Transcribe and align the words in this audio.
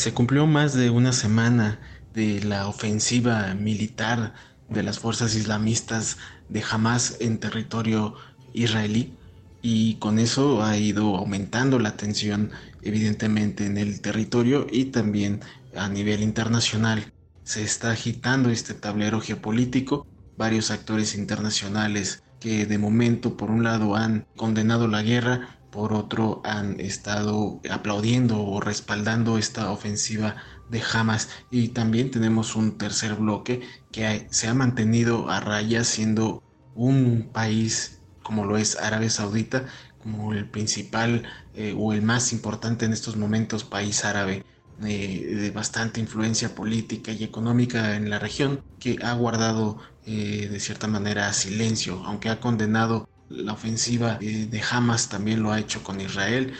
Se 0.00 0.14
cumplió 0.14 0.46
más 0.46 0.72
de 0.72 0.88
una 0.88 1.12
semana 1.12 1.78
de 2.14 2.42
la 2.42 2.68
ofensiva 2.68 3.52
militar 3.52 4.32
de 4.70 4.82
las 4.82 4.98
fuerzas 4.98 5.34
islamistas 5.34 6.16
de 6.48 6.64
Hamas 6.70 7.18
en 7.20 7.36
territorio 7.36 8.14
israelí 8.54 9.12
y 9.60 9.96
con 9.96 10.18
eso 10.18 10.64
ha 10.64 10.78
ido 10.78 11.18
aumentando 11.18 11.78
la 11.78 11.98
tensión 11.98 12.50
evidentemente 12.80 13.66
en 13.66 13.76
el 13.76 14.00
territorio 14.00 14.66
y 14.72 14.86
también 14.86 15.40
a 15.76 15.90
nivel 15.90 16.22
internacional. 16.22 17.12
Se 17.44 17.62
está 17.62 17.90
agitando 17.90 18.48
este 18.48 18.72
tablero 18.72 19.20
geopolítico, 19.20 20.06
varios 20.38 20.70
actores 20.70 21.14
internacionales 21.14 22.22
que 22.40 22.64
de 22.64 22.78
momento 22.78 23.36
por 23.36 23.50
un 23.50 23.64
lado 23.64 23.96
han 23.96 24.24
condenado 24.34 24.88
la 24.88 25.02
guerra, 25.02 25.59
por 25.70 25.92
otro 25.92 26.40
han 26.44 26.80
estado 26.80 27.60
aplaudiendo 27.70 28.42
o 28.42 28.60
respaldando 28.60 29.38
esta 29.38 29.70
ofensiva 29.70 30.36
de 30.68 30.82
Hamas. 30.92 31.28
Y 31.50 31.68
también 31.68 32.10
tenemos 32.10 32.56
un 32.56 32.78
tercer 32.78 33.14
bloque 33.14 33.62
que 33.92 34.26
se 34.30 34.48
ha 34.48 34.54
mantenido 34.54 35.30
a 35.30 35.40
raya 35.40 35.84
siendo 35.84 36.42
un 36.74 37.30
país 37.32 38.00
como 38.22 38.44
lo 38.44 38.56
es 38.56 38.76
Arabia 38.76 39.10
Saudita 39.10 39.66
como 40.02 40.32
el 40.32 40.48
principal 40.48 41.24
eh, 41.54 41.74
o 41.76 41.92
el 41.92 42.02
más 42.02 42.32
importante 42.32 42.84
en 42.86 42.92
estos 42.92 43.16
momentos 43.16 43.64
país 43.64 44.04
árabe 44.04 44.44
eh, 44.82 45.34
de 45.34 45.50
bastante 45.50 46.00
influencia 46.00 46.54
política 46.54 47.12
y 47.12 47.24
económica 47.24 47.96
en 47.96 48.08
la 48.08 48.18
región 48.18 48.62
que 48.78 48.98
ha 49.02 49.12
guardado 49.12 49.78
eh, 50.06 50.48
de 50.50 50.60
cierta 50.60 50.86
manera 50.86 51.32
silencio 51.32 52.02
aunque 52.06 52.30
ha 52.30 52.40
condenado 52.40 53.09
la 53.30 53.52
ofensiva 53.52 54.16
de 54.16 54.62
Hamas 54.70 55.08
también 55.08 55.42
lo 55.42 55.52
ha 55.52 55.58
hecho 55.58 55.82
con 55.82 56.00
Israel 56.00 56.52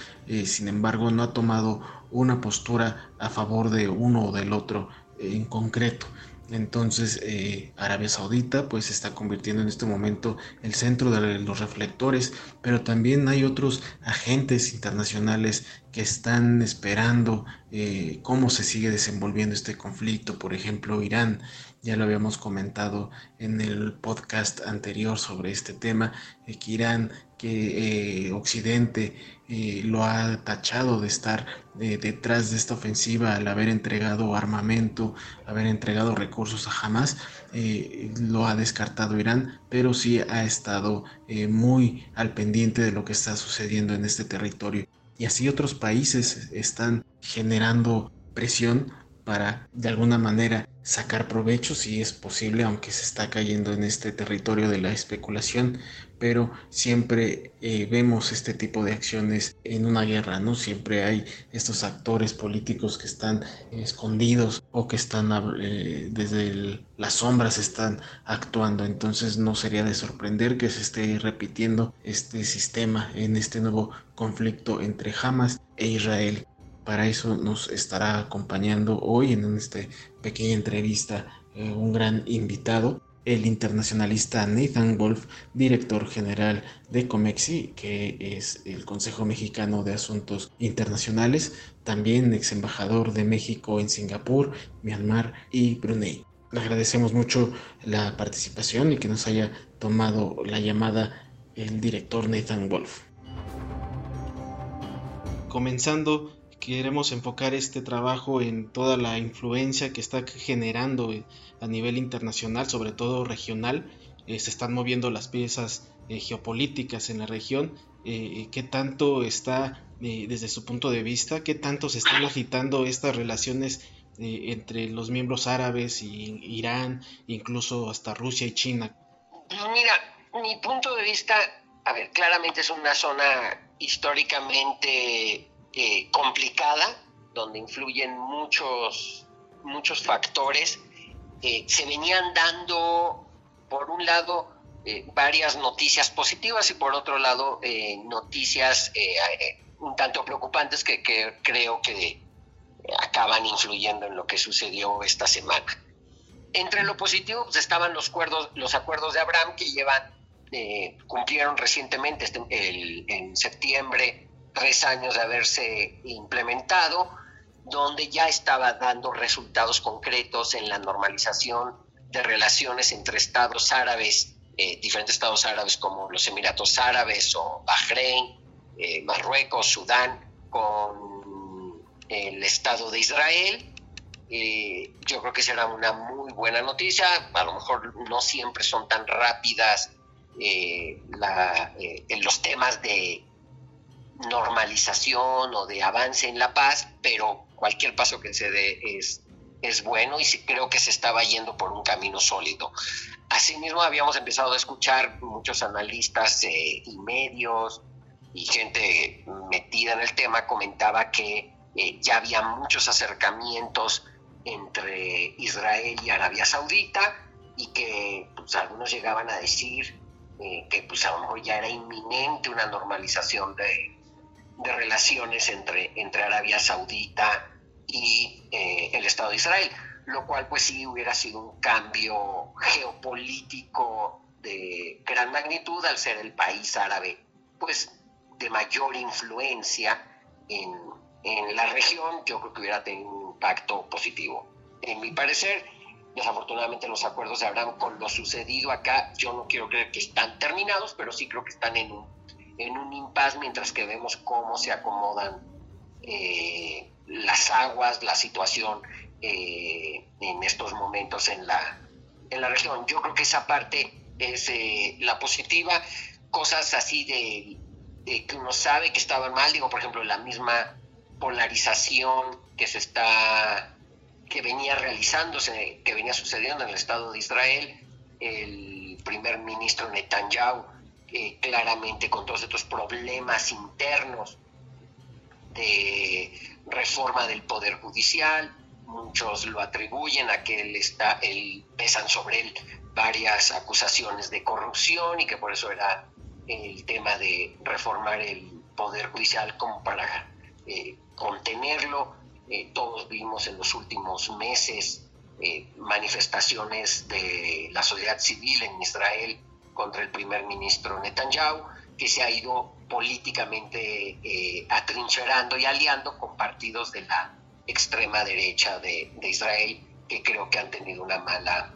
sin 0.46 0.68
embargo 0.68 1.10
no 1.10 1.24
ha 1.24 1.32
tomado 1.32 1.82
una 2.10 2.40
postura 2.40 3.10
a 3.18 3.28
favor 3.28 3.70
de 3.70 3.88
uno 3.88 4.26
o 4.26 4.32
del 4.32 4.52
otro 4.52 4.88
en 5.18 5.44
concreto. 5.44 6.06
Entonces 6.50 7.20
eh, 7.22 7.72
Arabia 7.76 8.08
Saudita 8.08 8.68
pues 8.68 8.86
se 8.86 8.92
está 8.92 9.14
convirtiendo 9.14 9.62
en 9.62 9.68
este 9.68 9.86
momento 9.86 10.36
el 10.62 10.74
centro 10.74 11.12
de 11.12 11.38
los 11.38 11.60
reflectores, 11.60 12.32
pero 12.60 12.80
también 12.80 13.28
hay 13.28 13.44
otros 13.44 13.82
agentes 14.02 14.74
internacionales 14.74 15.64
que 15.92 16.00
están 16.00 16.60
esperando 16.62 17.44
eh, 17.70 18.18
cómo 18.22 18.50
se 18.50 18.64
sigue 18.64 18.90
desenvolviendo 18.90 19.54
este 19.54 19.76
conflicto. 19.76 20.40
Por 20.40 20.52
ejemplo, 20.52 21.02
Irán, 21.02 21.40
ya 21.82 21.96
lo 21.96 22.04
habíamos 22.04 22.38
comentado 22.38 23.10
en 23.38 23.60
el 23.60 23.94
podcast 23.94 24.60
anterior 24.66 25.18
sobre 25.18 25.50
este 25.50 25.72
tema, 25.72 26.12
eh, 26.46 26.58
que 26.58 26.72
Irán, 26.72 27.10
que 27.40 28.32
Occidente 28.34 29.16
eh, 29.52 29.82
lo 29.84 30.04
ha 30.04 30.44
tachado 30.44 31.00
de 31.00 31.08
estar 31.08 31.44
eh, 31.80 31.98
detrás 32.00 32.50
de 32.50 32.56
esta 32.56 32.74
ofensiva 32.74 33.34
al 33.34 33.48
haber 33.48 33.68
entregado 33.68 34.36
armamento, 34.36 35.14
haber 35.44 35.66
entregado 35.66 36.14
recursos 36.14 36.68
a 36.68 36.86
Hamas, 36.86 37.16
eh, 37.52 38.12
lo 38.20 38.46
ha 38.46 38.54
descartado 38.54 39.18
Irán, 39.18 39.58
pero 39.68 39.92
sí 39.92 40.20
ha 40.20 40.44
estado 40.44 41.04
muy 41.48 42.06
al 42.14 42.34
pendiente 42.34 42.82
de 42.82 42.92
lo 42.92 43.04
que 43.04 43.12
está 43.12 43.34
sucediendo 43.36 43.94
en 43.94 44.04
este 44.04 44.24
territorio. 44.24 44.86
Y 45.18 45.24
así 45.24 45.48
otros 45.48 45.74
países 45.74 46.50
están 46.52 47.04
generando 47.20 48.12
presión 48.34 48.92
para 49.24 49.68
de 49.72 49.88
alguna 49.88 50.18
manera 50.18 50.68
sacar 50.82 51.28
provecho 51.28 51.74
si 51.74 52.00
es 52.00 52.12
posible, 52.12 52.62
aunque 52.64 52.90
se 52.90 53.02
está 53.02 53.30
cayendo 53.30 53.72
en 53.72 53.84
este 53.84 54.12
territorio 54.12 54.68
de 54.68 54.80
la 54.80 54.92
especulación, 54.92 55.78
pero 56.18 56.52
siempre 56.68 57.52
eh, 57.62 57.88
vemos 57.90 58.30
este 58.30 58.52
tipo 58.54 58.84
de 58.84 58.92
acciones 58.92 59.56
en 59.64 59.86
una 59.86 60.02
guerra, 60.02 60.38
¿no? 60.38 60.54
Siempre 60.54 61.02
hay 61.04 61.24
estos 61.50 61.82
actores 61.82 62.34
políticos 62.34 62.98
que 62.98 63.06
están 63.06 63.42
escondidos 63.70 64.62
o 64.70 64.86
que 64.86 64.96
están 64.96 65.30
eh, 65.60 66.08
desde 66.12 66.84
las 66.98 67.14
sombras 67.14 67.56
están 67.56 68.00
actuando, 68.26 68.84
entonces 68.84 69.38
no 69.38 69.54
sería 69.54 69.82
de 69.82 69.94
sorprender 69.94 70.58
que 70.58 70.68
se 70.68 70.82
esté 70.82 71.18
repitiendo 71.18 71.94
este 72.04 72.44
sistema 72.44 73.10
en 73.14 73.36
este 73.36 73.60
nuevo 73.60 73.90
conflicto 74.14 74.82
entre 74.82 75.14
Hamas 75.22 75.60
e 75.78 75.86
Israel. 75.86 76.46
Para 76.90 77.06
eso 77.06 77.36
nos 77.36 77.68
estará 77.70 78.18
acompañando 78.18 78.98
hoy 78.98 79.32
en 79.32 79.56
esta 79.56 79.78
pequeña 80.22 80.54
entrevista 80.54 81.24
eh, 81.54 81.70
un 81.70 81.92
gran 81.92 82.24
invitado, 82.26 83.00
el 83.24 83.46
internacionalista 83.46 84.44
Nathan 84.48 84.98
Wolf, 84.98 85.26
director 85.54 86.08
general 86.08 86.64
de 86.90 87.06
COMEXI, 87.06 87.74
que 87.76 88.16
es 88.18 88.62
el 88.64 88.84
Consejo 88.84 89.24
Mexicano 89.24 89.84
de 89.84 89.94
Asuntos 89.94 90.50
Internacionales, 90.58 91.52
también 91.84 92.34
ex 92.34 92.50
embajador 92.50 93.12
de 93.12 93.22
México 93.22 93.78
en 93.78 93.88
Singapur, 93.88 94.50
Myanmar 94.82 95.34
y 95.52 95.76
Brunei. 95.76 96.24
Le 96.50 96.58
agradecemos 96.58 97.12
mucho 97.12 97.52
la 97.84 98.16
participación 98.16 98.90
y 98.90 98.98
que 98.98 99.06
nos 99.06 99.28
haya 99.28 99.52
tomado 99.78 100.38
la 100.44 100.58
llamada 100.58 101.30
el 101.54 101.80
director 101.80 102.28
Nathan 102.28 102.68
Wolf. 102.68 103.02
Comenzando 105.48 106.39
queremos 106.60 107.10
enfocar 107.10 107.54
este 107.54 107.80
trabajo 107.80 108.40
en 108.40 108.70
toda 108.70 108.96
la 108.96 109.18
influencia 109.18 109.92
que 109.92 110.00
está 110.00 110.24
generando 110.26 111.12
eh, 111.12 111.24
a 111.60 111.66
nivel 111.66 111.96
internacional, 111.96 112.68
sobre 112.68 112.92
todo 112.92 113.24
regional. 113.24 113.90
Eh, 114.26 114.38
se 114.38 114.50
están 114.50 114.72
moviendo 114.72 115.10
las 115.10 115.28
piezas 115.28 115.88
eh, 116.08 116.20
geopolíticas 116.20 117.10
en 117.10 117.18
la 117.18 117.26
región. 117.26 117.74
¿Qué 118.02 118.66
tanto 118.70 119.24
está, 119.24 119.84
desde 120.00 120.48
su 120.48 120.64
punto 120.64 120.90
de 120.90 121.02
vista, 121.02 121.44
qué 121.44 121.54
tanto 121.54 121.90
se 121.90 121.98
están 121.98 122.24
agitando 122.24 122.86
estas 122.86 123.14
relaciones 123.14 123.86
entre 124.16 124.88
los 124.88 125.10
miembros 125.10 125.46
árabes 125.46 126.00
y 126.00 126.40
Irán, 126.42 127.02
incluso 127.26 127.90
hasta 127.90 128.14
Rusia 128.14 128.46
y 128.46 128.52
China? 128.52 128.96
Mira, 129.50 129.92
mi 130.42 130.56
punto 130.62 130.96
de 130.96 131.02
vista, 131.02 131.34
a 131.84 131.92
ver, 131.92 132.10
claramente 132.12 132.62
es 132.62 132.70
una 132.70 132.94
zona 132.94 133.60
históricamente 133.78 135.49
eh, 135.72 136.10
complicada, 136.10 137.00
donde 137.32 137.60
influyen 137.60 138.18
muchos, 138.18 139.24
muchos 139.62 140.02
factores. 140.02 140.80
Eh, 141.42 141.64
se 141.68 141.86
venían 141.86 142.34
dando, 142.34 143.24
por 143.68 143.88
un 143.88 144.04
lado, 144.04 144.50
eh, 144.84 145.04
varias 145.14 145.56
noticias 145.56 146.10
positivas 146.10 146.68
y 146.70 146.74
por 146.74 146.92
otro 146.94 147.18
lado, 147.18 147.60
noticias 148.04 148.92
un 149.78 149.94
tanto 149.94 150.24
preocupantes 150.24 150.82
que, 150.82 151.02
creo 151.42 151.80
que 151.82 152.20
acaban 152.98 153.46
influyendo 153.46 154.06
en 154.06 154.16
lo 154.16 154.26
que 154.26 154.38
sucedió 154.38 155.04
esta 155.04 155.28
semana. 155.28 155.66
Entre 156.52 156.82
lo 156.82 156.96
positivo 156.96 157.44
pues, 157.44 157.56
estaban 157.56 157.94
los 157.94 158.08
acuerdos, 158.08 158.50
los 158.54 158.74
acuerdos 158.74 159.14
de 159.14 159.20
Abraham 159.20 159.54
que 159.54 160.98
cumplieron 161.06 161.56
recientemente 161.56 162.24
este, 162.24 162.40
en 162.50 163.36
septiembre 163.36 164.29
tres 164.52 164.84
años 164.84 165.14
de 165.14 165.20
haberse 165.20 166.00
implementado, 166.04 167.10
donde 167.64 168.08
ya 168.08 168.28
estaba 168.28 168.74
dando 168.74 169.12
resultados 169.12 169.80
concretos 169.80 170.54
en 170.54 170.68
la 170.68 170.78
normalización 170.78 171.76
de 172.10 172.22
relaciones 172.22 172.92
entre 172.92 173.18
estados 173.18 173.72
árabes, 173.72 174.34
eh, 174.56 174.78
diferentes 174.80 175.14
estados 175.14 175.44
árabes 175.44 175.76
como 175.76 176.10
los 176.10 176.26
Emiratos 176.26 176.78
Árabes 176.78 177.34
o 177.36 177.62
Bahrein, 177.64 178.36
eh, 178.76 179.02
Marruecos, 179.02 179.68
Sudán, 179.68 180.28
con 180.50 181.82
el 182.08 182.42
Estado 182.42 182.90
de 182.90 182.98
Israel. 182.98 183.74
Eh, 184.28 184.92
yo 185.06 185.20
creo 185.20 185.32
que 185.32 185.42
será 185.42 185.66
una 185.66 185.92
muy 185.92 186.32
buena 186.32 186.60
noticia. 186.62 187.06
A 187.32 187.44
lo 187.44 187.54
mejor 187.54 187.94
no 188.08 188.20
siempre 188.20 188.64
son 188.64 188.88
tan 188.88 189.06
rápidas 189.06 189.90
en 190.38 191.02
los 192.22 192.42
temas 192.42 192.80
de 192.82 193.24
normalización 194.28 195.54
o 195.54 195.66
de 195.66 195.82
avance 195.82 196.28
en 196.28 196.38
la 196.38 196.52
paz, 196.52 196.88
pero 197.02 197.46
cualquier 197.56 197.94
paso 197.96 198.20
que 198.20 198.34
se 198.34 198.50
dé 198.50 198.80
es 198.98 199.22
es 199.62 199.84
bueno 199.84 200.18
y 200.18 200.24
creo 200.46 200.68
que 200.70 200.78
se 200.78 200.90
estaba 200.90 201.22
yendo 201.22 201.56
por 201.56 201.72
un 201.72 201.82
camino 201.82 202.18
sólido. 202.20 202.72
Asimismo, 203.28 203.82
habíamos 203.82 204.16
empezado 204.16 204.52
a 204.52 204.56
escuchar 204.56 205.20
muchos 205.20 205.62
analistas 205.62 206.42
eh, 206.44 206.82
y 206.84 206.98
medios 206.98 207.82
y 208.32 208.44
gente 208.44 209.24
metida 209.50 209.92
en 209.92 210.00
el 210.00 210.14
tema 210.14 210.46
comentaba 210.46 211.10
que 211.10 211.52
eh, 211.76 212.00
ya 212.00 212.18
había 212.18 212.42
muchos 212.42 212.88
acercamientos 212.88 214.06
entre 214.44 215.34
Israel 215.38 216.00
y 216.02 216.10
Arabia 216.10 216.44
Saudita 216.44 217.00
y 217.56 217.66
que 217.68 218.30
pues, 218.36 218.54
algunos 218.54 218.90
llegaban 218.90 219.28
a 219.28 219.38
decir 219.38 220.00
eh, 220.38 220.66
que 220.70 220.82
pues 220.84 221.04
a 221.04 221.12
lo 221.12 221.20
mejor 221.20 221.42
ya 221.42 221.58
era 221.58 221.68
inminente 221.68 222.48
una 222.48 222.66
normalización 222.66 223.54
de, 223.56 223.99
de 224.62 224.72
relaciones 224.72 225.48
entre, 225.48 225.92
entre 226.00 226.22
Arabia 226.22 226.58
Saudita 226.58 227.50
y 227.86 228.48
eh, 228.52 228.90
el 228.92 229.04
Estado 229.06 229.30
de 229.30 229.36
Israel, 229.36 229.70
lo 230.06 230.26
cual 230.26 230.48
pues 230.48 230.62
sí 230.62 230.86
hubiera 230.86 231.14
sido 231.14 231.40
un 231.40 231.60
cambio 231.60 232.52
geopolítico 232.58 234.22
de 234.40 235.02
gran 235.04 235.32
magnitud 235.32 235.84
al 235.84 235.98
ser 235.98 236.18
el 236.18 236.32
país 236.32 236.76
árabe 236.76 237.24
pues 237.58 237.92
de 238.38 238.48
mayor 238.48 238.96
influencia 238.96 240.02
en, 240.48 240.74
en 241.22 241.54
la 241.54 241.66
región, 241.66 242.22
yo 242.24 242.40
creo 242.40 242.52
que 242.52 242.60
hubiera 242.62 242.82
tenido 242.82 243.08
un 243.08 243.32
impacto 243.34 243.88
positivo. 243.88 244.48
En 244.82 245.00
mi 245.00 245.12
parecer, 245.12 245.64
desafortunadamente 246.16 246.88
los 246.88 247.04
acuerdos 247.04 247.40
de 247.40 247.46
Abraham 247.46 247.78
con 247.78 248.00
lo 248.00 248.08
sucedido 248.08 248.70
acá, 248.70 249.12
yo 249.18 249.34
no 249.34 249.46
quiero 249.46 249.68
creer 249.68 249.90
que 249.92 249.98
están 249.98 250.38
terminados, 250.38 250.94
pero 250.94 251.12
sí 251.12 251.28
creo 251.28 251.44
que 251.44 251.50
están 251.50 251.76
en 251.76 251.92
un, 251.92 252.19
en 252.60 252.76
un 252.76 252.92
impas 252.92 253.38
mientras 253.38 253.72
que 253.72 253.86
vemos 253.86 254.16
cómo 254.18 254.58
se 254.58 254.70
acomodan 254.70 255.40
eh, 256.02 256.90
las 257.06 257.50
aguas, 257.50 258.02
la 258.02 258.14
situación 258.14 258.82
eh, 259.22 260.06
en 260.20 260.42
estos 260.42 260.72
momentos 260.74 261.28
en 261.28 261.46
la, 261.46 261.80
en 262.28 262.40
la 262.40 262.48
región. 262.48 262.86
Yo 262.86 263.00
creo 263.00 263.14
que 263.14 263.22
esa 263.22 263.46
parte 263.46 263.92
es 264.18 264.48
eh, 264.50 264.96
la 265.00 265.18
positiva, 265.18 265.72
cosas 266.30 266.74
así 266.74 267.04
de, 267.04 268.26
que 268.26 268.36
uno 268.36 268.52
sabe 268.52 268.92
que 268.92 268.98
estaban 268.98 269.32
mal, 269.32 269.52
digo, 269.52 269.70
por 269.70 269.80
ejemplo, 269.80 270.04
la 270.04 270.18
misma 270.18 270.76
polarización 271.18 272.38
que 272.56 272.66
se 272.66 272.78
está 272.78 273.74
que 274.28 274.42
venía 274.42 274.76
realizándose, 274.76 275.80
que 275.84 275.92
venía 275.92 276.12
sucediendo 276.12 276.62
en 276.62 276.68
el 276.68 276.76
Estado 276.76 277.10
de 277.10 277.18
Israel, 277.18 277.80
el 278.20 278.96
primer 279.04 279.38
ministro 279.38 279.90
Netanyahu, 279.90 280.64
eh, 281.12 281.38
claramente 281.40 282.08
con 282.10 282.26
todos 282.26 282.42
estos 282.42 282.64
problemas 282.64 283.52
internos 283.52 284.38
de 285.54 286.58
reforma 286.66 287.26
del 287.26 287.42
Poder 287.42 287.80
Judicial, 287.80 288.54
muchos 288.86 289.46
lo 289.46 289.60
atribuyen 289.60 290.30
a 290.30 290.42
que 290.42 290.60
él 290.60 290.76
está, 290.76 291.18
él, 291.22 291.64
pesan 291.76 292.08
sobre 292.08 292.40
él 292.40 292.54
varias 292.94 293.52
acusaciones 293.52 294.30
de 294.30 294.42
corrupción 294.42 295.20
y 295.20 295.26
que 295.26 295.36
por 295.36 295.52
eso 295.52 295.70
era 295.70 296.06
el 296.46 296.84
tema 296.84 297.16
de 297.18 297.56
reformar 297.62 298.20
el 298.20 298.60
Poder 298.76 299.06
Judicial 299.06 299.56
como 299.56 299.82
para 299.84 300.28
eh, 300.66 300.96
contenerlo. 301.14 302.14
Eh, 302.48 302.70
todos 302.74 303.08
vimos 303.08 303.46
en 303.46 303.58
los 303.58 303.74
últimos 303.74 304.30
meses 304.36 305.06
eh, 305.40 305.72
manifestaciones 305.76 307.06
de 307.08 307.68
la 307.72 307.82
sociedad 307.82 308.18
civil 308.18 308.62
en 308.62 308.82
Israel 308.82 309.40
contra 309.80 310.02
el 310.02 310.10
primer 310.10 310.44
ministro 310.44 311.00
Netanyahu, 311.00 311.64
que 311.96 312.06
se 312.06 312.22
ha 312.22 312.28
ido 312.28 312.74
políticamente 312.86 314.18
eh, 314.22 314.66
atrincherando 314.68 315.56
y 315.56 315.64
aliando 315.64 316.18
con 316.18 316.36
partidos 316.36 316.92
de 316.92 317.00
la 317.00 317.34
extrema 317.66 318.22
derecha 318.22 318.78
de, 318.78 319.10
Israel, 319.22 319.80
que 320.06 320.22
creo 320.22 320.50
que 320.50 320.58
han 320.58 320.70
tenido 320.70 321.02
una 321.02 321.18
mala, 321.20 321.74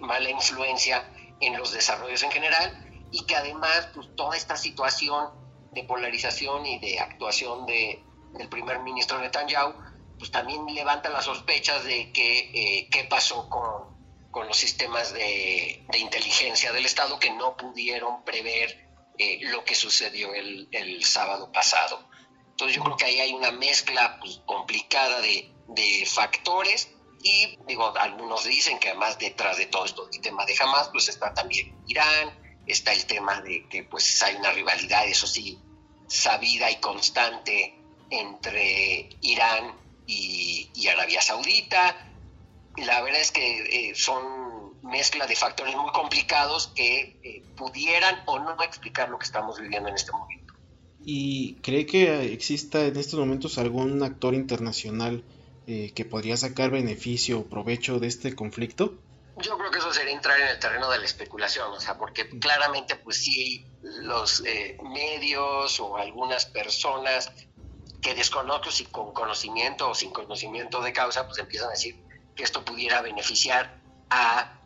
mala 0.00 0.28
influencia 0.28 1.10
en 1.40 1.56
los 1.56 1.72
desarrollos 1.72 2.22
en 2.24 2.30
general 2.30 2.68
y 3.10 3.24
que 3.24 3.36
además 3.36 3.88
pues, 3.94 4.14
toda 4.16 4.36
esta 4.36 4.58
situación 4.58 5.30
de 5.72 5.82
polarización 5.84 6.66
y 6.66 6.78
de 6.78 7.00
actuación 7.00 7.64
de, 7.64 8.04
del 8.34 8.50
primer 8.50 8.80
ministro 8.80 9.18
Netanyahu 9.18 9.72
pues 10.18 10.30
también 10.30 10.66
levantan 10.74 11.14
las 11.14 11.24
sospechas 11.24 11.84
de 11.84 12.12
que 12.12 12.38
eh, 12.38 12.88
qué 12.90 13.04
pasó 13.04 13.48
con, 13.48 13.95
con, 14.36 14.48
los 14.48 14.56
sistemas 14.58 15.14
de, 15.14 15.82
de, 15.88 15.98
inteligencia 15.98 16.70
del 16.70 16.84
Estado 16.84 17.18
que 17.18 17.30
no 17.30 17.56
pudieron 17.56 18.22
prever 18.22 18.86
eh, 19.16 19.38
lo 19.44 19.64
que 19.64 19.74
sucedió 19.74 20.34
el, 20.34 20.68
el, 20.72 21.02
sábado 21.04 21.50
pasado. 21.50 22.06
Entonces 22.50 22.76
yo 22.76 22.84
creo 22.84 22.96
que 22.98 23.06
ahí 23.06 23.20
hay 23.20 23.32
una 23.32 23.50
mezcla 23.50 24.18
pues, 24.20 24.42
complicada 24.44 25.22
de, 25.22 25.50
de, 25.68 26.04
factores 26.06 26.90
y 27.22 27.56
digo, 27.66 27.96
algunos 27.96 28.44
dicen 28.44 28.78
que 28.78 28.90
además 28.90 29.18
detrás 29.18 29.56
de 29.56 29.66
todo 29.66 29.86
esto 29.86 30.06
el 30.12 30.20
tema 30.20 30.44
de 30.44 30.54
Hamas 30.60 30.90
pues 30.90 31.08
está 31.08 31.32
también 31.32 31.74
Irán, 31.86 32.38
está 32.66 32.92
el 32.92 33.06
tema 33.06 33.40
de 33.40 33.66
que 33.68 33.84
pues 33.84 34.22
hay 34.22 34.36
una 34.36 34.52
rivalidad, 34.52 35.06
eso 35.06 35.26
sí, 35.26 35.58
sabida 36.08 36.70
y 36.70 36.76
constante 36.76 37.74
entre 38.10 39.08
Irán 39.22 39.74
y, 40.06 40.86
Arabia 40.88 41.20
Saudita. 41.20 41.96
La 42.78 43.02
verdad 43.02 43.20
es 43.20 43.32
que 43.32 43.90
eh, 43.90 43.94
son 43.94 44.80
mezcla 44.82 45.26
de 45.26 45.34
factores 45.34 45.74
muy 45.74 45.90
complicados 45.92 46.72
que 46.74 47.18
eh, 47.22 47.42
pudieran 47.56 48.22
o 48.26 48.38
no 48.38 48.62
explicar 48.62 49.08
lo 49.08 49.18
que 49.18 49.24
estamos 49.24 49.58
viviendo 49.60 49.88
en 49.88 49.94
este 49.94 50.12
momento. 50.12 50.54
¿Y 51.04 51.54
cree 51.62 51.86
que 51.86 52.32
exista 52.32 52.84
en 52.84 52.96
estos 52.96 53.18
momentos 53.18 53.58
algún 53.58 54.02
actor 54.02 54.34
internacional 54.34 55.24
eh, 55.66 55.92
que 55.94 56.04
podría 56.04 56.36
sacar 56.36 56.70
beneficio 56.70 57.40
o 57.40 57.44
provecho 57.44 57.98
de 57.98 58.08
este 58.08 58.34
conflicto? 58.34 58.94
Yo 59.38 59.56
creo 59.58 59.70
que 59.70 59.78
eso 59.78 59.92
sería 59.92 60.12
entrar 60.12 60.40
en 60.40 60.48
el 60.48 60.58
terreno 60.58 60.90
de 60.90 60.98
la 60.98 61.04
especulación, 61.04 61.70
o 61.70 61.80
sea, 61.80 61.98
porque 61.98 62.28
claramente 62.38 62.96
pues 62.96 63.22
sí 63.22 63.66
los 63.82 64.42
medios 64.82 65.78
o 65.78 65.98
algunas 65.98 66.46
personas 66.46 67.30
que 68.00 68.14
desconozco 68.14 68.70
si 68.70 68.84
con 68.86 69.12
conocimiento 69.12 69.90
o 69.90 69.94
sin 69.94 70.10
conocimiento 70.10 70.80
de 70.80 70.92
causa, 70.92 71.26
pues 71.26 71.38
empiezan 71.38 71.68
a 71.68 71.72
decir 71.72 72.05
que 72.36 72.44
esto 72.44 72.64
pudiera 72.64 73.00
beneficiar 73.00 73.80
a 74.10 74.60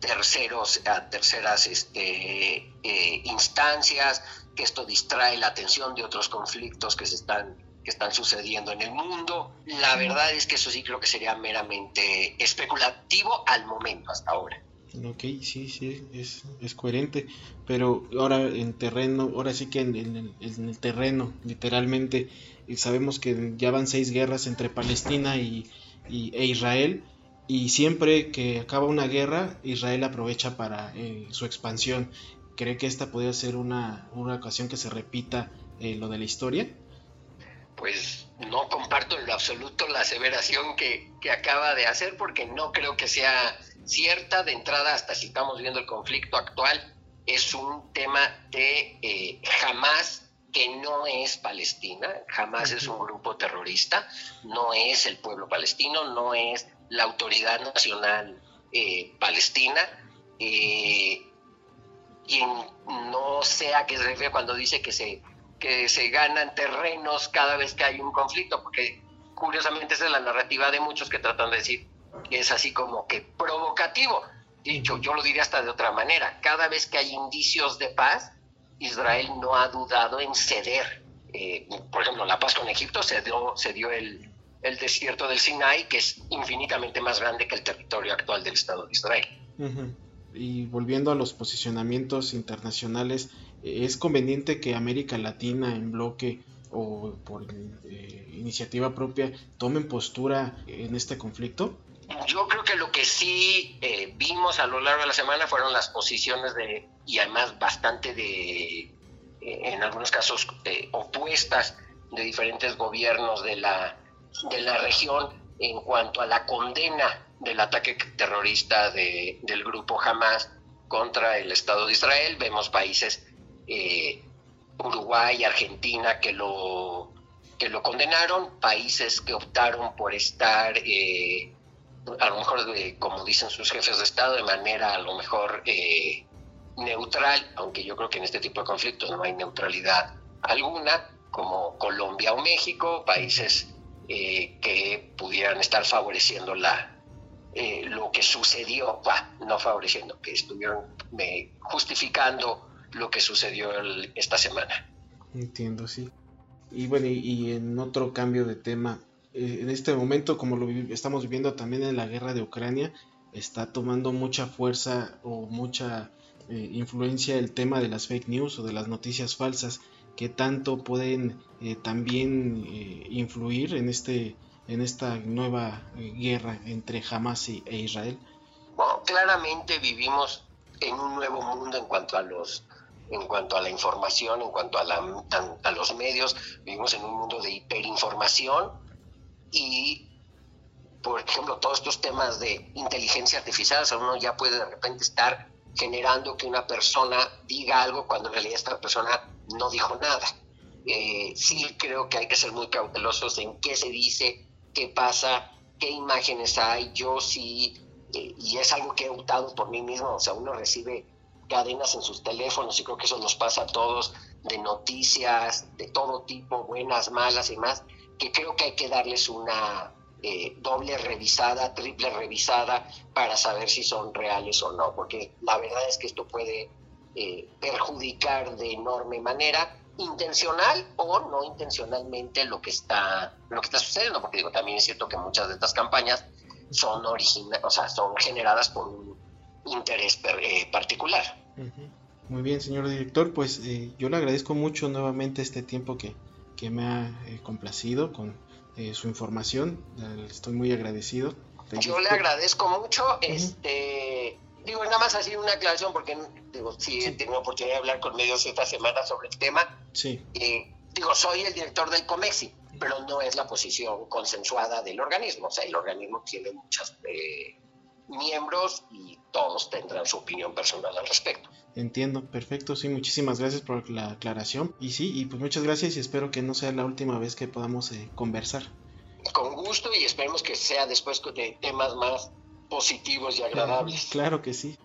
terceros, 0.00 0.82
a 0.86 1.08
terceras 1.08 1.66
este, 1.66 2.56
eh, 2.82 3.22
instancias, 3.24 4.22
que 4.54 4.64
esto 4.64 4.84
distrae 4.84 5.38
la 5.38 5.48
atención 5.48 5.94
de 5.94 6.02
otros 6.02 6.28
conflictos 6.28 6.96
que 6.96 7.06
se 7.06 7.14
están 7.14 7.64
que 7.84 7.90
están 7.90 8.12
sucediendo 8.12 8.72
en 8.72 8.82
el 8.82 8.90
mundo. 8.90 9.52
La 9.64 9.94
verdad 9.94 10.32
es 10.32 10.48
que 10.48 10.56
eso 10.56 10.72
sí 10.72 10.82
creo 10.82 10.98
que 10.98 11.06
sería 11.06 11.36
meramente 11.36 12.34
especulativo 12.42 13.44
al 13.46 13.64
momento, 13.64 14.10
hasta 14.10 14.32
ahora. 14.32 14.60
Ok, 15.04 15.20
sí, 15.42 15.68
sí, 15.68 16.04
es, 16.12 16.42
es 16.60 16.74
coherente, 16.74 17.28
pero 17.64 18.08
ahora 18.18 18.40
en 18.40 18.72
terreno, 18.72 19.30
ahora 19.36 19.54
sí 19.54 19.66
que 19.66 19.82
en, 19.82 19.94
en, 19.94 20.34
en 20.40 20.68
el 20.68 20.78
terreno, 20.78 21.32
literalmente, 21.44 22.28
y 22.66 22.76
sabemos 22.76 23.20
que 23.20 23.52
ya 23.56 23.70
van 23.70 23.86
seis 23.86 24.10
guerras 24.10 24.48
entre 24.48 24.68
Palestina 24.68 25.36
y, 25.36 25.70
e 26.08 26.44
Israel 26.44 27.04
y 27.48 27.68
siempre 27.68 28.30
que 28.32 28.60
acaba 28.60 28.86
una 28.86 29.06
guerra 29.06 29.58
Israel 29.62 30.04
aprovecha 30.04 30.56
para 30.56 30.92
eh, 30.96 31.28
su 31.30 31.44
expansión. 31.44 32.10
¿Cree 32.56 32.76
que 32.78 32.86
esta 32.86 33.12
podría 33.12 33.32
ser 33.32 33.56
una, 33.56 34.08
una 34.12 34.36
ocasión 34.36 34.68
que 34.68 34.76
se 34.76 34.88
repita 34.88 35.50
eh, 35.78 35.94
lo 35.94 36.08
de 36.08 36.18
la 36.18 36.24
historia? 36.24 36.68
Pues 37.76 38.26
no 38.38 38.68
comparto 38.68 39.18
en 39.18 39.26
lo 39.26 39.34
absoluto 39.34 39.86
la 39.88 40.00
aseveración 40.00 40.74
que, 40.74 41.12
que, 41.20 41.30
acaba 41.30 41.74
de 41.74 41.86
hacer 41.86 42.16
porque 42.16 42.46
no 42.46 42.72
creo 42.72 42.96
que 42.96 43.08
sea 43.08 43.58
cierta 43.84 44.42
de 44.42 44.52
entrada 44.52 44.94
hasta 44.94 45.14
si 45.14 45.26
estamos 45.26 45.60
viendo 45.60 45.78
el 45.78 45.86
conflicto 45.86 46.38
actual. 46.38 46.94
Es 47.26 47.52
un 47.54 47.92
tema 47.92 48.20
de 48.50 48.98
eh, 49.02 49.42
jamás 49.60 50.25
que 50.56 50.74
no 50.78 51.06
es 51.06 51.36
Palestina, 51.36 52.08
jamás 52.28 52.72
es 52.72 52.88
un 52.88 52.98
grupo 52.98 53.36
terrorista, 53.36 54.08
no 54.44 54.72
es 54.72 55.04
el 55.04 55.18
pueblo 55.18 55.50
palestino, 55.50 56.14
no 56.14 56.32
es 56.32 56.66
la 56.88 57.02
autoridad 57.02 57.60
nacional 57.60 58.40
eh, 58.72 59.14
palestina. 59.20 59.82
Eh, 60.38 61.30
y 62.26 62.42
no 62.86 63.42
sé 63.42 63.74
a 63.74 63.84
qué 63.84 63.98
se 63.98 64.04
refiere 64.04 64.32
cuando 64.32 64.54
dice 64.54 64.80
que 64.80 64.92
se, 64.92 65.22
que 65.60 65.90
se 65.90 66.08
ganan 66.08 66.54
terrenos 66.54 67.28
cada 67.28 67.58
vez 67.58 67.74
que 67.74 67.84
hay 67.84 68.00
un 68.00 68.10
conflicto, 68.10 68.62
porque 68.62 69.02
curiosamente 69.34 69.92
esa 69.92 70.06
es 70.06 70.10
la 70.10 70.20
narrativa 70.20 70.70
de 70.70 70.80
muchos 70.80 71.10
que 71.10 71.18
tratan 71.18 71.50
de 71.50 71.58
decir 71.58 71.86
que 72.30 72.38
es 72.38 72.50
así 72.50 72.72
como 72.72 73.06
que 73.06 73.20
provocativo. 73.20 74.22
Dicho, 74.62 74.96
yo 75.02 75.12
lo 75.12 75.22
diría 75.22 75.42
hasta 75.42 75.60
de 75.60 75.68
otra 75.68 75.92
manera, 75.92 76.40
cada 76.40 76.68
vez 76.68 76.86
que 76.86 76.96
hay 76.96 77.10
indicios 77.10 77.78
de 77.78 77.88
paz, 77.88 78.32
Israel 78.78 79.28
no 79.40 79.54
ha 79.54 79.68
dudado 79.68 80.20
en 80.20 80.34
ceder. 80.34 81.04
Eh, 81.32 81.68
por 81.90 82.02
ejemplo, 82.02 82.24
la 82.24 82.38
paz 82.38 82.54
con 82.54 82.68
Egipto 82.68 83.02
se 83.02 83.20
dio, 83.22 83.56
se 83.56 83.70
el, 83.70 84.30
el, 84.62 84.78
desierto 84.78 85.28
del 85.28 85.38
Sinai, 85.38 85.88
que 85.88 85.98
es 85.98 86.22
infinitamente 86.30 87.00
más 87.00 87.20
grande 87.20 87.46
que 87.46 87.56
el 87.56 87.62
territorio 87.62 88.12
actual 88.12 88.42
del 88.44 88.54
Estado 88.54 88.86
de 88.86 88.92
Israel. 88.92 89.26
Y 90.34 90.66
volviendo 90.66 91.10
a 91.10 91.14
los 91.14 91.32
posicionamientos 91.32 92.34
internacionales, 92.34 93.30
¿es 93.62 93.96
conveniente 93.96 94.60
que 94.60 94.74
América 94.74 95.16
Latina 95.18 95.74
en 95.74 95.92
bloque 95.92 96.40
o 96.70 97.14
por 97.24 97.46
eh, 97.84 98.28
iniciativa 98.32 98.94
propia 98.94 99.32
tomen 99.56 99.88
postura 99.88 100.56
en 100.66 100.94
este 100.94 101.16
conflicto? 101.16 101.76
Yo 102.26 102.46
creo 102.46 102.62
que 102.62 102.76
lo 102.76 102.92
que 102.92 103.04
sí 103.04 103.78
eh, 103.80 104.12
vimos 104.16 104.58
a 104.58 104.66
lo 104.66 104.80
largo 104.80 105.00
de 105.00 105.08
la 105.08 105.12
semana 105.12 105.46
fueron 105.46 105.72
las 105.72 105.88
posiciones 105.88 106.54
de, 106.54 106.88
y 107.04 107.18
además 107.18 107.58
bastante 107.58 108.14
de, 108.14 108.80
eh, 108.80 108.92
en 109.40 109.82
algunos 109.82 110.10
casos 110.10 110.46
eh, 110.64 110.88
opuestas 110.92 111.78
de 112.12 112.22
diferentes 112.22 112.76
gobiernos 112.76 113.42
de 113.42 113.56
la, 113.56 113.98
de 114.50 114.60
la 114.60 114.78
región 114.78 115.30
en 115.58 115.80
cuanto 115.80 116.20
a 116.20 116.26
la 116.26 116.46
condena 116.46 117.26
del 117.40 117.58
ataque 117.58 117.94
terrorista 118.16 118.90
de, 118.90 119.40
del 119.42 119.64
grupo 119.64 120.00
Hamas 120.00 120.50
contra 120.88 121.38
el 121.38 121.50
Estado 121.50 121.86
de 121.86 121.92
Israel. 121.92 122.36
Vemos 122.36 122.68
países, 122.68 123.26
Uruguay, 124.78 125.42
Argentina, 125.42 126.20
que 126.20 126.32
lo, 126.32 127.12
que 127.58 127.68
lo 127.68 127.82
condenaron, 127.82 128.60
países 128.60 129.20
que 129.20 129.34
optaron 129.34 129.96
por 129.96 130.14
estar 130.14 130.74
a 132.20 132.30
lo 132.30 132.36
mejor, 132.36 132.60
como 132.98 133.24
dicen 133.24 133.50
sus 133.50 133.70
jefes 133.70 133.98
de 133.98 134.04
Estado, 134.04 134.36
de 134.36 134.42
manera 134.42 134.94
a 134.94 134.98
lo 134.98 135.16
mejor 135.16 135.62
eh, 135.66 136.26
neutral, 136.76 137.52
aunque 137.56 137.84
yo 137.84 137.96
creo 137.96 138.08
que 138.08 138.18
en 138.18 138.24
este 138.24 138.40
tipo 138.40 138.60
de 138.60 138.66
conflictos 138.66 139.10
no 139.10 139.22
hay 139.22 139.32
neutralidad 139.32 140.14
alguna, 140.42 141.10
como 141.30 141.76
Colombia 141.78 142.32
o 142.32 142.42
México, 142.42 143.04
países 143.04 143.74
eh, 144.08 144.58
que 144.60 145.12
pudieran 145.16 145.58
estar 145.58 145.84
favoreciendo 145.84 146.54
la, 146.54 146.96
eh, 147.52 147.84
lo 147.86 148.10
que 148.12 148.22
sucedió, 148.22 149.00
no 149.46 149.58
favoreciendo, 149.58 150.20
que 150.20 150.32
estuvieron 150.32 150.96
justificando 151.60 152.68
lo 152.92 153.10
que 153.10 153.20
sucedió 153.20 153.70
esta 154.14 154.38
semana. 154.38 154.88
Entiendo, 155.34 155.88
sí. 155.88 156.08
Y 156.70 156.86
bueno, 156.86 157.06
y 157.06 157.52
en 157.52 157.78
otro 157.78 158.12
cambio 158.12 158.44
de 158.44 158.56
tema, 158.56 159.00
eh, 159.36 159.58
en 159.60 159.68
este 159.68 159.94
momento, 159.94 160.38
como 160.38 160.56
lo 160.56 160.66
estamos 160.90 161.24
viviendo 161.24 161.52
también 161.52 161.82
en 161.82 161.94
la 161.94 162.06
guerra 162.06 162.32
de 162.32 162.40
Ucrania, 162.40 162.94
está 163.34 163.70
tomando 163.70 164.10
mucha 164.10 164.46
fuerza 164.46 165.18
o 165.22 165.42
mucha 165.42 166.10
eh, 166.48 166.70
influencia 166.72 167.36
el 167.36 167.52
tema 167.52 167.80
de 167.80 167.88
las 167.88 168.06
fake 168.06 168.28
news 168.28 168.58
o 168.58 168.62
de 168.62 168.72
las 168.72 168.88
noticias 168.88 169.36
falsas 169.36 169.82
que 170.16 170.30
tanto 170.30 170.82
pueden 170.82 171.38
eh, 171.60 171.76
también 171.76 172.64
influir 173.10 173.74
en 173.74 173.90
este 173.90 174.36
en 174.68 174.80
esta 174.80 175.16
nueva 175.18 175.82
guerra 175.96 176.58
entre 176.64 177.04
Hamas 177.08 177.50
e 177.50 177.76
Israel. 177.76 178.18
Bueno, 178.74 179.02
claramente 179.04 179.78
vivimos 179.80 180.44
en 180.80 180.94
un 180.94 181.14
nuevo 181.14 181.42
mundo 181.42 181.76
en 181.76 181.84
cuanto 181.84 182.16
a 182.16 182.22
los 182.22 182.64
en 183.10 183.26
cuanto 183.26 183.58
a 183.58 183.60
la 183.60 183.68
información, 183.68 184.40
en 184.40 184.50
cuanto 184.50 184.78
a, 184.78 184.84
la, 184.84 184.96
a 185.62 185.70
los 185.72 185.94
medios, 185.94 186.34
vivimos 186.64 186.94
en 186.94 187.04
un 187.04 187.14
mundo 187.18 187.38
de 187.40 187.50
hiperinformación 187.50 188.86
y, 189.50 190.20
por 191.02 191.20
ejemplo, 191.20 191.58
todos 191.58 191.78
estos 191.78 192.00
temas 192.00 192.40
de 192.40 192.70
inteligencia 192.74 193.38
artificial, 193.38 193.82
o 193.82 193.86
sea, 193.86 193.98
uno 193.98 194.16
ya 194.16 194.36
puede 194.36 194.58
de 194.58 194.64
repente 194.64 195.04
estar 195.04 195.50
generando 195.74 196.36
que 196.36 196.46
una 196.46 196.66
persona 196.66 197.16
diga 197.46 197.82
algo 197.82 198.06
cuando 198.06 198.28
en 198.28 198.34
realidad 198.34 198.56
esta 198.56 198.80
persona 198.80 199.30
no 199.58 199.70
dijo 199.70 199.96
nada. 199.96 200.26
Eh, 200.86 201.32
sí 201.36 201.76
creo 201.78 202.08
que 202.08 202.18
hay 202.18 202.28
que 202.28 202.36
ser 202.36 202.52
muy 202.52 202.68
cautelosos 202.68 203.38
en 203.38 203.60
qué 203.60 203.76
se 203.76 203.90
dice, 203.90 204.46
qué 204.72 204.88
pasa, 204.88 205.52
qué 205.78 205.90
imágenes 205.90 206.56
hay. 206.58 206.92
Yo 206.94 207.20
sí, 207.20 207.76
eh, 208.14 208.34
y 208.38 208.58
es 208.58 208.72
algo 208.72 208.94
que 208.94 209.06
he 209.06 209.10
optado 209.10 209.54
por 209.54 209.68
mí 209.68 209.82
mismo, 209.82 210.14
o 210.14 210.20
sea, 210.20 210.32
uno 210.32 210.52
recibe 210.52 211.06
cadenas 211.48 211.94
en 211.94 212.02
sus 212.02 212.22
teléfonos 212.22 212.78
y 212.80 212.84
creo 212.84 212.96
que 212.96 213.06
eso 213.06 213.18
nos 213.18 213.34
pasa 213.36 213.62
a 213.62 213.66
todos, 213.66 214.12
de 214.44 214.58
noticias 214.58 215.76
de 215.76 215.88
todo 215.88 216.22
tipo, 216.22 216.64
buenas, 216.64 217.10
malas 217.10 217.50
y 217.50 217.56
más, 217.56 217.82
que 218.18 218.32
creo 218.32 218.56
que 218.56 218.64
hay 218.64 218.72
que 218.72 218.88
darles 218.88 219.28
una 219.28 219.92
eh, 220.22 220.56
doble 220.60 220.96
revisada, 220.96 221.74
triple 221.74 222.10
revisada 222.10 222.88
para 223.12 223.36
saber 223.36 223.68
si 223.68 223.82
son 223.82 224.14
reales 224.14 224.62
o 224.62 224.72
no, 224.72 224.94
porque 224.94 225.34
la 225.42 225.58
verdad 225.58 225.88
es 225.88 225.98
que 225.98 226.06
esto 226.06 226.26
puede 226.26 226.70
eh, 227.14 227.48
perjudicar 227.60 228.56
de 228.56 228.72
enorme 228.72 229.20
manera 229.20 229.78
intencional 229.98 230.86
o 230.96 231.20
no 231.30 231.44
intencionalmente 231.44 232.44
lo 232.44 232.60
que 232.60 232.70
está 232.70 233.34
lo 233.48 233.60
que 233.60 233.66
está 233.66 233.78
sucediendo 233.78 234.20
porque 234.20 234.38
digo 234.38 234.50
también 234.50 234.76
es 234.76 234.84
cierto 234.84 235.08
que 235.08 235.16
muchas 235.16 235.48
de 235.48 235.54
estas 235.54 235.72
campañas 235.72 236.24
son 236.70 237.06
originales 237.06 237.64
o 237.64 237.70
sea 237.70 237.88
son 237.88 238.14
generadas 238.16 238.68
por 238.68 238.88
un 238.88 239.16
interés 239.64 240.20
eh, 240.42 240.68
particular. 240.70 241.24
Muy 242.28 242.42
bien 242.42 242.60
señor 242.60 242.88
director 242.88 243.32
pues 243.32 243.62
yo 243.96 244.08
le 244.08 244.16
agradezco 244.16 244.54
mucho 244.54 244.88
nuevamente 244.88 245.40
este 245.40 245.62
tiempo 245.62 245.96
que 245.96 246.14
que 246.56 246.70
me 246.70 246.84
ha 246.84 247.24
eh, 247.26 247.40
complacido 247.42 248.12
con 248.12 248.36
eh, 248.76 248.94
su 248.94 249.08
información. 249.08 249.84
Estoy 250.28 250.54
muy 250.54 250.72
agradecido. 250.72 251.34
Yo 251.80 251.98
le 252.00 252.08
agradezco 252.08 252.68
mucho. 252.68 253.04
Este, 253.20 254.38
digo, 254.64 254.84
nada 254.84 254.98
más 254.98 255.14
así 255.14 255.36
una 255.36 255.52
aclaración 255.52 255.92
porque 255.92 256.16
digo, 256.52 256.78
sí, 256.78 257.04
he 257.04 257.12
tenido 257.12 257.38
oportunidad 257.38 257.74
de 257.74 257.78
hablar 257.78 258.00
con 258.00 258.16
medios 258.16 258.44
esta 258.46 258.64
semana 258.64 259.04
sobre 259.04 259.28
el 259.28 259.38
tema. 259.38 259.80
Sí. 259.92 260.24
Eh, 260.34 260.72
digo, 260.92 261.14
soy 261.14 261.42
el 261.42 261.52
director 261.52 261.90
del 261.90 262.06
COMEXI, 262.06 262.54
pero 262.78 263.00
no 263.00 263.20
es 263.20 263.36
la 263.36 263.46
posición 263.46 264.08
consensuada 264.08 264.82
del 264.82 265.00
organismo. 265.00 265.48
O 265.48 265.50
sea, 265.50 265.64
el 265.64 265.74
organismo 265.74 266.22
tiene 266.24 266.52
muchos 266.52 266.94
miembros 268.08 268.84
y 268.90 269.18
todos 269.32 269.68
tendrán 269.70 270.06
su 270.06 270.18
opinión 270.18 270.54
personal 270.54 270.96
al 270.96 271.06
respecto. 271.06 271.50
Entiendo, 271.76 272.24
perfecto, 272.30 272.74
sí, 272.74 272.88
muchísimas 272.88 273.38
gracias 273.38 273.60
por 273.60 273.90
la 273.90 274.12
aclaración. 274.12 274.74
Y 274.80 274.92
sí, 274.92 275.12
y 275.14 275.26
pues 275.26 275.42
muchas 275.42 275.62
gracias 275.62 275.96
y 275.96 276.00
espero 276.00 276.30
que 276.30 276.40
no 276.40 276.54
sea 276.54 276.72
la 276.72 276.86
última 276.86 277.18
vez 277.18 277.36
que 277.36 277.48
podamos 277.48 277.92
eh, 277.92 278.08
conversar. 278.14 278.62
Con 279.34 279.54
gusto 279.54 279.90
y 279.94 280.04
esperemos 280.04 280.42
que 280.42 280.56
sea 280.56 280.86
después 280.86 281.20
de 281.34 281.58
temas 281.60 281.94
más 281.96 282.30
positivos 282.70 283.38
y 283.38 283.42
agradables. 283.42 284.08
Claro 284.10 284.40
que 284.40 284.54
sí. 284.54 284.78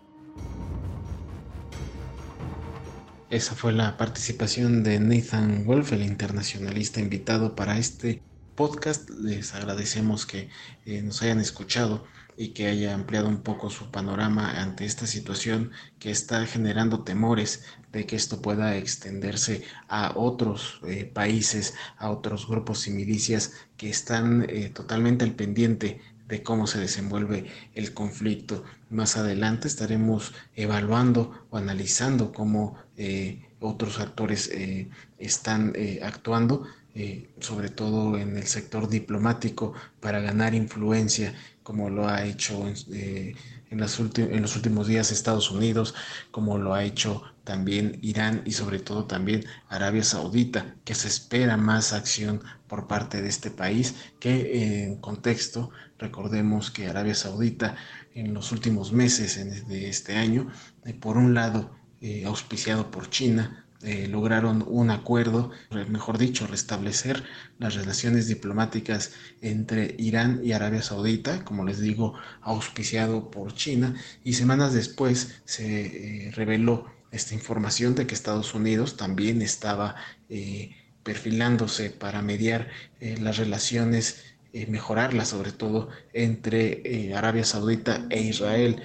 Esa 3.30 3.56
fue 3.56 3.72
la 3.72 3.96
participación 3.96 4.84
de 4.84 5.00
Nathan 5.00 5.64
Wolf, 5.64 5.94
el 5.94 6.04
internacionalista 6.04 7.00
invitado 7.00 7.56
para 7.56 7.78
este 7.78 8.22
podcast. 8.56 9.10
Les 9.12 9.56
agradecemos 9.56 10.26
que 10.26 10.50
eh, 10.86 11.02
nos 11.02 11.22
hayan 11.22 11.40
escuchado 11.40 12.04
y 12.42 12.54
que 12.54 12.66
haya 12.66 12.96
ampliado 12.96 13.30
un 13.30 13.44
poco 13.44 13.70
su 13.70 13.92
panorama 13.92 14.60
ante 14.64 14.84
esta 14.84 15.06
situación 15.06 15.70
que 16.00 16.10
está 16.10 16.44
generando 16.48 17.04
temores 17.04 17.66
de 17.92 18.08
que 18.08 18.16
esto 18.16 18.42
pueda 18.42 18.78
extenderse 18.78 19.62
a 19.88 20.14
otros 20.16 20.82
eh, 20.88 21.06
países, 21.06 21.76
a 22.00 22.10
otros 22.10 22.48
grupos 22.48 22.88
y 22.88 22.92
milicias 22.92 23.54
que 23.78 23.92
están 23.92 24.48
eh, 24.50 24.72
totalmente 24.74 25.24
al 25.24 25.36
pendiente 25.36 26.02
de 26.28 26.42
cómo 26.42 26.66
se 26.66 26.80
desenvuelve 26.80 27.46
el 27.76 27.94
conflicto. 27.94 28.64
Más 28.90 29.18
adelante 29.18 29.68
estaremos 29.68 30.34
evaluando 30.56 31.46
o 31.52 31.58
analizando 31.58 32.32
cómo 32.34 32.76
eh, 32.98 33.46
otros 33.60 34.00
actores 34.00 34.50
están 35.20 35.76
actuando 36.02 36.66
eh, 36.94 37.30
sobre 37.40 37.70
todo 37.70 38.18
en 38.18 38.36
el 38.36 38.48
sector 38.48 38.90
diplomático, 38.90 39.74
para 40.02 40.20
ganar 40.20 40.54
influencia, 40.54 41.34
como 41.64 41.90
lo 41.90 42.08
ha 42.10 42.26
hecho 42.26 42.68
eh, 42.92 43.34
en, 43.70 43.80
los 43.80 44.56
últimos 44.56 44.88
días 44.88 45.10
Estados 45.10 45.52
Unidos, 45.52 45.96
como 46.32 46.58
lo 46.58 46.74
ha 46.74 46.84
hecho 46.84 47.24
también 47.46 47.98
Irán 48.02 48.42
y 48.46 48.52
sobre 48.52 48.80
todo 48.80 49.06
también 49.06 49.46
Arabia 49.70 50.04
Saudita, 50.04 50.76
que 50.84 50.94
se 50.94 51.08
espera 51.08 51.56
más 51.56 51.94
acción 51.94 52.42
por 52.68 52.88
parte 52.88 53.22
de 53.22 53.30
este 53.30 53.52
país, 53.52 53.96
que 54.20 54.84
en 54.84 54.98
contexto, 54.98 55.70
recordemos 55.98 56.72
que 56.72 56.88
Arabia 56.88 57.16
Saudita 57.16 57.78
en 58.14 58.34
los 58.34 58.52
últimos 58.52 58.92
meses 58.92 59.68
de 59.68 59.90
este 59.90 60.18
año, 60.18 60.52
eh, 60.84 60.94
por 60.94 61.16
un 61.16 61.34
lado, 61.34 61.72
auspiciado 62.26 62.90
por 62.90 63.12
China, 63.12 63.61
eh, 63.84 64.08
lograron 64.08 64.64
un 64.68 64.92
acuerdo, 64.92 65.50
mejor 65.90 66.20
dicho, 66.20 66.46
restablecer 66.46 67.24
las 67.58 67.74
relaciones 67.74 68.28
diplomáticas 68.28 69.14
entre 69.42 69.96
Irán 69.98 70.40
y 70.44 70.52
Arabia 70.52 70.84
Saudita, 70.84 71.44
como 71.44 71.66
les 71.66 71.80
digo, 71.80 72.14
auspiciado 72.42 73.32
por 73.32 73.56
China, 73.56 73.96
y 74.24 74.34
semanas 74.34 74.74
después 74.74 75.42
se 75.46 76.28
eh, 76.28 76.32
reveló 76.32 76.86
esta 77.12 77.34
información 77.34 77.96
de 77.96 78.06
que 78.06 78.14
Estados 78.14 78.54
Unidos 78.54 78.98
también 78.98 79.42
estaba 79.42 79.96
eh, 80.30 80.76
perfilándose 81.04 81.90
para 81.90 82.22
mediar 82.22 82.70
las 83.00 83.38
relaciones, 83.38 84.36
mejorarlas 84.68 85.30
sobre 85.30 85.52
todo 85.52 85.90
entre 86.14 87.12
Arabia 87.16 87.44
Saudita 87.44 88.06
e 88.12 88.22
Israel, 88.22 88.84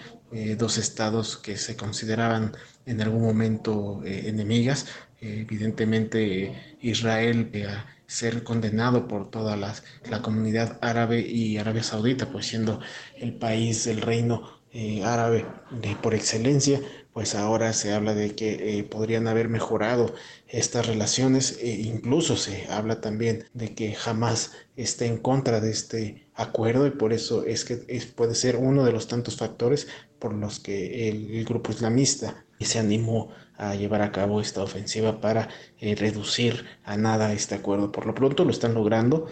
dos 0.56 0.78
estados 0.78 1.36
que 1.36 1.56
se 1.56 1.76
consideraban 1.76 2.52
en 2.86 3.00
algún 3.00 3.22
momento 3.22 4.02
eh, 4.04 4.28
enemigas. 4.28 4.86
evidentemente 5.20 6.76
Israel 6.80 7.50
eh, 7.52 7.66
a 7.66 7.86
ser 8.06 8.44
condenado 8.44 9.08
por 9.08 9.30
toda 9.30 9.56
la, 9.56 9.74
la, 10.08 10.22
comunidad 10.22 10.78
árabe 10.80 11.20
y 11.20 11.58
Arabia 11.58 11.82
Saudita, 11.82 12.30
pues 12.30 12.46
siendo 12.46 12.80
el 13.16 13.34
país, 13.34 13.86
el 13.88 14.00
reino 14.00 14.56
eh, 14.78 15.02
árabe 15.04 15.46
por 16.02 16.14
excelencia, 16.14 16.80
pues 17.14 17.34
ahora 17.34 17.72
se 17.72 17.94
habla 17.94 18.14
de 18.14 18.34
que 18.34 18.78
eh, 18.78 18.84
podrían 18.84 19.26
haber 19.26 19.48
mejorado 19.48 20.14
estas 20.48 20.86
relaciones 20.86 21.58
e 21.62 21.70
incluso 21.70 22.36
se 22.36 22.66
habla 22.68 23.00
también 23.00 23.46
de 23.54 23.74
que 23.74 23.94
jamás 23.94 24.52
está 24.76 25.06
en 25.06 25.16
contra 25.16 25.60
de 25.60 25.70
este 25.70 26.28
acuerdo 26.34 26.86
y 26.86 26.90
por 26.90 27.14
eso 27.14 27.44
es 27.46 27.64
que 27.64 27.76
puede 28.14 28.34
ser 28.34 28.56
uno 28.56 28.84
de 28.84 28.92
los 28.92 29.08
tantos 29.08 29.36
factores 29.36 29.88
por 30.18 30.34
los 30.34 30.60
que 30.60 31.08
el, 31.08 31.44
grupo 31.44 31.72
islamista 31.72 32.44
se 32.60 32.78
animó 32.78 33.28
a 33.56 33.74
llevar 33.74 34.02
a 34.02 34.12
cabo 34.12 34.40
esta 34.40 34.62
ofensiva 34.62 35.20
para 35.20 35.48
eh, 35.78 35.94
reducir 35.94 36.64
a 36.84 36.96
nada 36.96 37.32
este 37.32 37.54
acuerdo. 37.54 37.92
Por 37.92 38.06
lo 38.06 38.14
pronto 38.14 38.44
lo 38.44 38.50
están 38.50 38.74
logrando, 38.74 39.26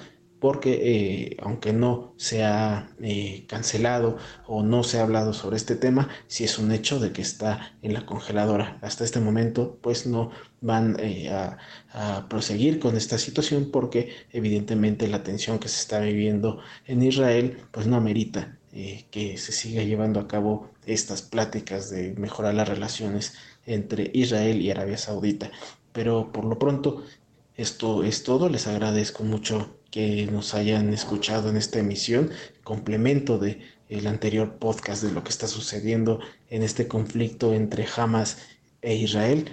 porque 0.45 0.73
eh, 0.83 1.37
aunque 1.41 1.73
no 1.73 2.13
se 2.19 2.45
ha 2.45 2.91
eh, 3.01 3.47
cancelado 3.49 4.19
o 4.47 4.63
no 4.63 4.83
se 4.83 4.99
ha 4.99 5.03
hablado 5.03 5.33
sobre 5.33 5.57
este 5.57 5.75
tema, 5.75 6.11
sí 6.27 6.45
es 6.45 6.59
un 6.59 6.71
hecho 6.71 7.01
de 7.01 7.13
que 7.13 7.23
está 7.23 7.73
en 7.81 7.95
la 7.95 8.05
congeladora. 8.05 8.79
Hasta 8.83 9.05
este 9.05 9.21
momento, 9.21 9.79
pues 9.81 10.07
no 10.07 10.33
van 10.61 10.97
eh, 11.01 11.31
a, 11.31 11.57
a, 11.95 12.29
proseguir 12.29 12.79
con 12.79 12.95
esta 12.95 13.17
situación 13.17 13.71
porque 13.73 14.13
evidentemente 14.33 15.09
la 15.09 15.23
tensión 15.23 15.59
que 15.59 15.69
se 15.69 15.81
está 15.81 16.01
viviendo 16.01 16.61
en 16.85 17.03
Israel, 17.03 17.65
pues 17.71 17.87
no 17.87 17.97
amerita 17.97 18.59
que 19.11 19.39
se 19.39 19.53
siga 19.53 19.83
llevando 19.83 20.19
a 20.19 20.27
cabo 20.27 20.71
estas 20.85 21.23
pláticas 21.23 21.91
de 21.91 22.15
mejorar 22.17 22.55
las 22.55 22.69
relaciones 22.69 23.35
entre 23.67 24.11
Israel 24.13 24.61
y 24.61 24.71
Arabia 24.71 24.99
Saudita. 24.99 25.51
Pero 25.93 26.33
por 26.33 26.45
lo 26.45 26.59
pronto, 26.59 27.05
esto 27.57 28.03
es 28.03 28.25
todo. 28.25 28.49
Les 28.49 28.67
agradezco 28.67 29.23
mucho 29.23 29.77
que 29.91 30.27
nos 30.27 30.55
hayan 30.55 30.93
escuchado 30.93 31.51
en 31.51 31.57
esta 31.57 31.79
emisión, 31.79 32.31
complemento 32.65 33.39
de 33.39 33.61
el 33.89 34.09
anterior 34.09 34.57
podcast 34.59 35.05
de 35.05 35.13
lo 35.13 35.23
que 35.23 35.31
está 35.31 35.47
sucediendo 35.47 36.19
en 36.51 36.65
este 36.65 36.89
conflicto 36.89 37.55
entre 37.55 37.87
Hamas 37.97 38.39
e 38.83 38.97
Israel. 38.97 39.51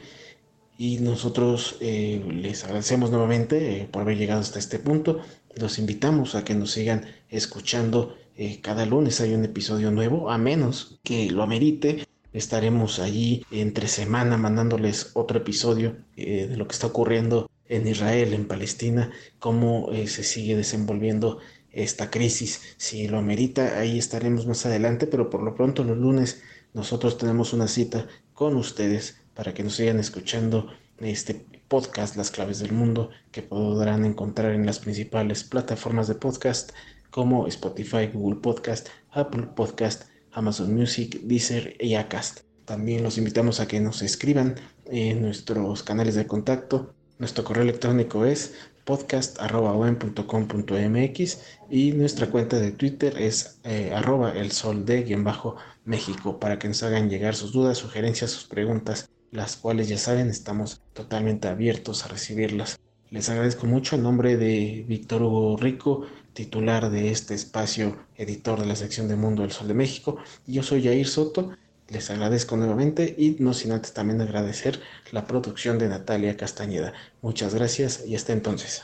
Y 0.80 0.98
nosotros 0.98 1.78
eh, 1.80 2.24
les 2.28 2.64
agradecemos 2.64 3.12
nuevamente 3.12 3.82
eh, 3.82 3.90
por 3.92 4.02
haber 4.02 4.18
llegado 4.18 4.42
hasta 4.42 4.58
este 4.58 4.80
punto. 4.80 5.22
Los 5.56 5.78
invitamos 5.78 6.34
a 6.34 6.44
que 6.44 6.56
nos 6.56 6.72
sigan 6.72 7.06
escuchando. 7.30 8.18
Eh, 8.36 8.60
cada 8.62 8.86
lunes 8.86 9.22
hay 9.22 9.34
un 9.34 9.46
episodio 9.46 9.92
nuevo, 9.92 10.30
a 10.30 10.38
menos 10.38 11.00
que 11.04 11.32
lo 11.32 11.44
amerite. 11.44 12.08
Estaremos 12.34 13.00
allí 13.00 13.46
entre 13.52 13.88
semana 13.88 14.38
mandándoles 14.38 15.12
otro 15.14 15.40
episodio 15.40 15.98
de 16.16 16.56
lo 16.56 16.66
que 16.68 16.74
está 16.74 16.88
ocurriendo 16.88 17.50
en 17.72 17.88
Israel, 17.88 18.34
en 18.34 18.48
Palestina, 18.48 19.12
cómo 19.40 19.92
eh, 19.94 20.08
se 20.08 20.24
sigue 20.24 20.58
desenvolviendo 20.58 21.40
esta 21.72 22.12
crisis. 22.12 22.76
Si 22.76 23.08
lo 23.08 23.18
amerita, 23.18 23.80
ahí 23.80 23.98
estaremos 23.98 24.46
más 24.46 24.66
adelante, 24.66 25.08
pero 25.08 25.30
por 25.30 25.42
lo 25.42 25.56
pronto 25.56 25.86
los 25.86 25.98
lunes 25.98 26.44
nosotros 26.74 27.18
tenemos 27.18 27.54
una 27.54 27.70
cita 27.70 28.08
con 28.34 28.58
ustedes 28.58 29.22
para 29.34 29.54
que 29.54 29.64
nos 29.64 29.76
sigan 29.76 30.00
escuchando 30.00 30.68
este 31.00 31.46
podcast 31.70 32.18
Las 32.18 32.30
Claves 32.30 32.60
del 32.60 32.74
Mundo 32.74 33.10
que 33.32 33.42
podrán 33.42 34.04
encontrar 34.04 34.52
en 34.52 34.66
las 34.66 34.80
principales 34.80 35.46
plataformas 35.46 36.10
de 36.10 36.16
podcast 36.16 36.74
como 37.12 37.48
Spotify, 37.48 38.10
Google 38.12 38.40
Podcast, 38.42 38.88
Apple 39.12 39.50
Podcast, 39.56 40.06
Amazon 40.32 40.74
Music, 40.74 41.22
Deezer 41.22 41.76
y 41.80 41.94
Acast. 41.94 42.40
También 42.66 43.04
los 43.04 43.20
invitamos 43.20 43.60
a 43.60 43.68
que 43.68 43.80
nos 43.80 44.02
escriban 44.02 44.56
en 44.86 45.22
nuestros 45.22 45.84
canales 45.84 46.16
de 46.16 46.26
contacto 46.26 46.96
nuestro 47.22 47.44
correo 47.44 47.62
electrónico 47.62 48.26
es 48.26 48.56
podcast.com.mx 48.84 51.40
y 51.70 51.92
nuestra 51.92 52.32
cuenta 52.32 52.60
de 52.60 52.72
Twitter 52.72 53.16
es 53.22 53.60
eh, 53.64 53.94
arroba 53.96 54.32
el 54.32 54.52
sol 54.52 54.88
de 54.88 55.16
bajo 55.18 55.56
México 55.86 56.40
para 56.40 56.58
que 56.58 56.68
nos 56.68 56.82
hagan 56.82 57.12
llegar 57.12 57.36
sus 57.36 57.52
dudas, 57.52 57.78
sugerencias, 57.78 58.32
sus 58.32 58.46
preguntas, 58.46 59.08
las 59.30 59.56
cuales 59.56 59.88
ya 59.88 60.00
saben 60.00 60.32
estamos 60.32 60.82
totalmente 60.94 61.48
abiertos 61.48 62.06
a 62.06 62.08
recibirlas. 62.08 62.80
Les 63.12 63.30
agradezco 63.30 63.68
mucho 63.68 63.96
en 63.96 64.04
nombre 64.04 64.38
de 64.38 64.84
Víctor 64.88 65.22
Hugo 65.22 65.58
Rico, 65.58 66.08
titular 66.34 66.90
de 66.90 67.12
este 67.12 67.36
espacio, 67.36 67.98
editor 68.16 68.60
de 68.60 68.66
la 68.66 68.76
sección 68.76 69.08
de 69.08 69.16
Mundo 69.16 69.44
del 69.44 69.52
Sol 69.52 69.68
de 69.68 69.76
México. 69.76 70.18
Yo 70.48 70.64
soy 70.64 70.84
Jair 70.84 71.08
Soto 71.08 71.52
les 71.92 72.10
agradezco 72.10 72.56
nuevamente 72.56 73.14
y 73.18 73.36
no 73.40 73.54
sin 73.54 73.74
antes 73.74 73.94
también 73.94 74.22
agradecer 74.22 74.80
la 75.12 75.28
producción 75.28 75.78
de 75.78 75.90
Natalia 75.90 76.38
Castañeda. 76.38 76.94
Muchas 77.22 77.54
gracias 77.54 78.06
y 78.08 78.16
hasta 78.16 78.32
entonces. 78.32 78.84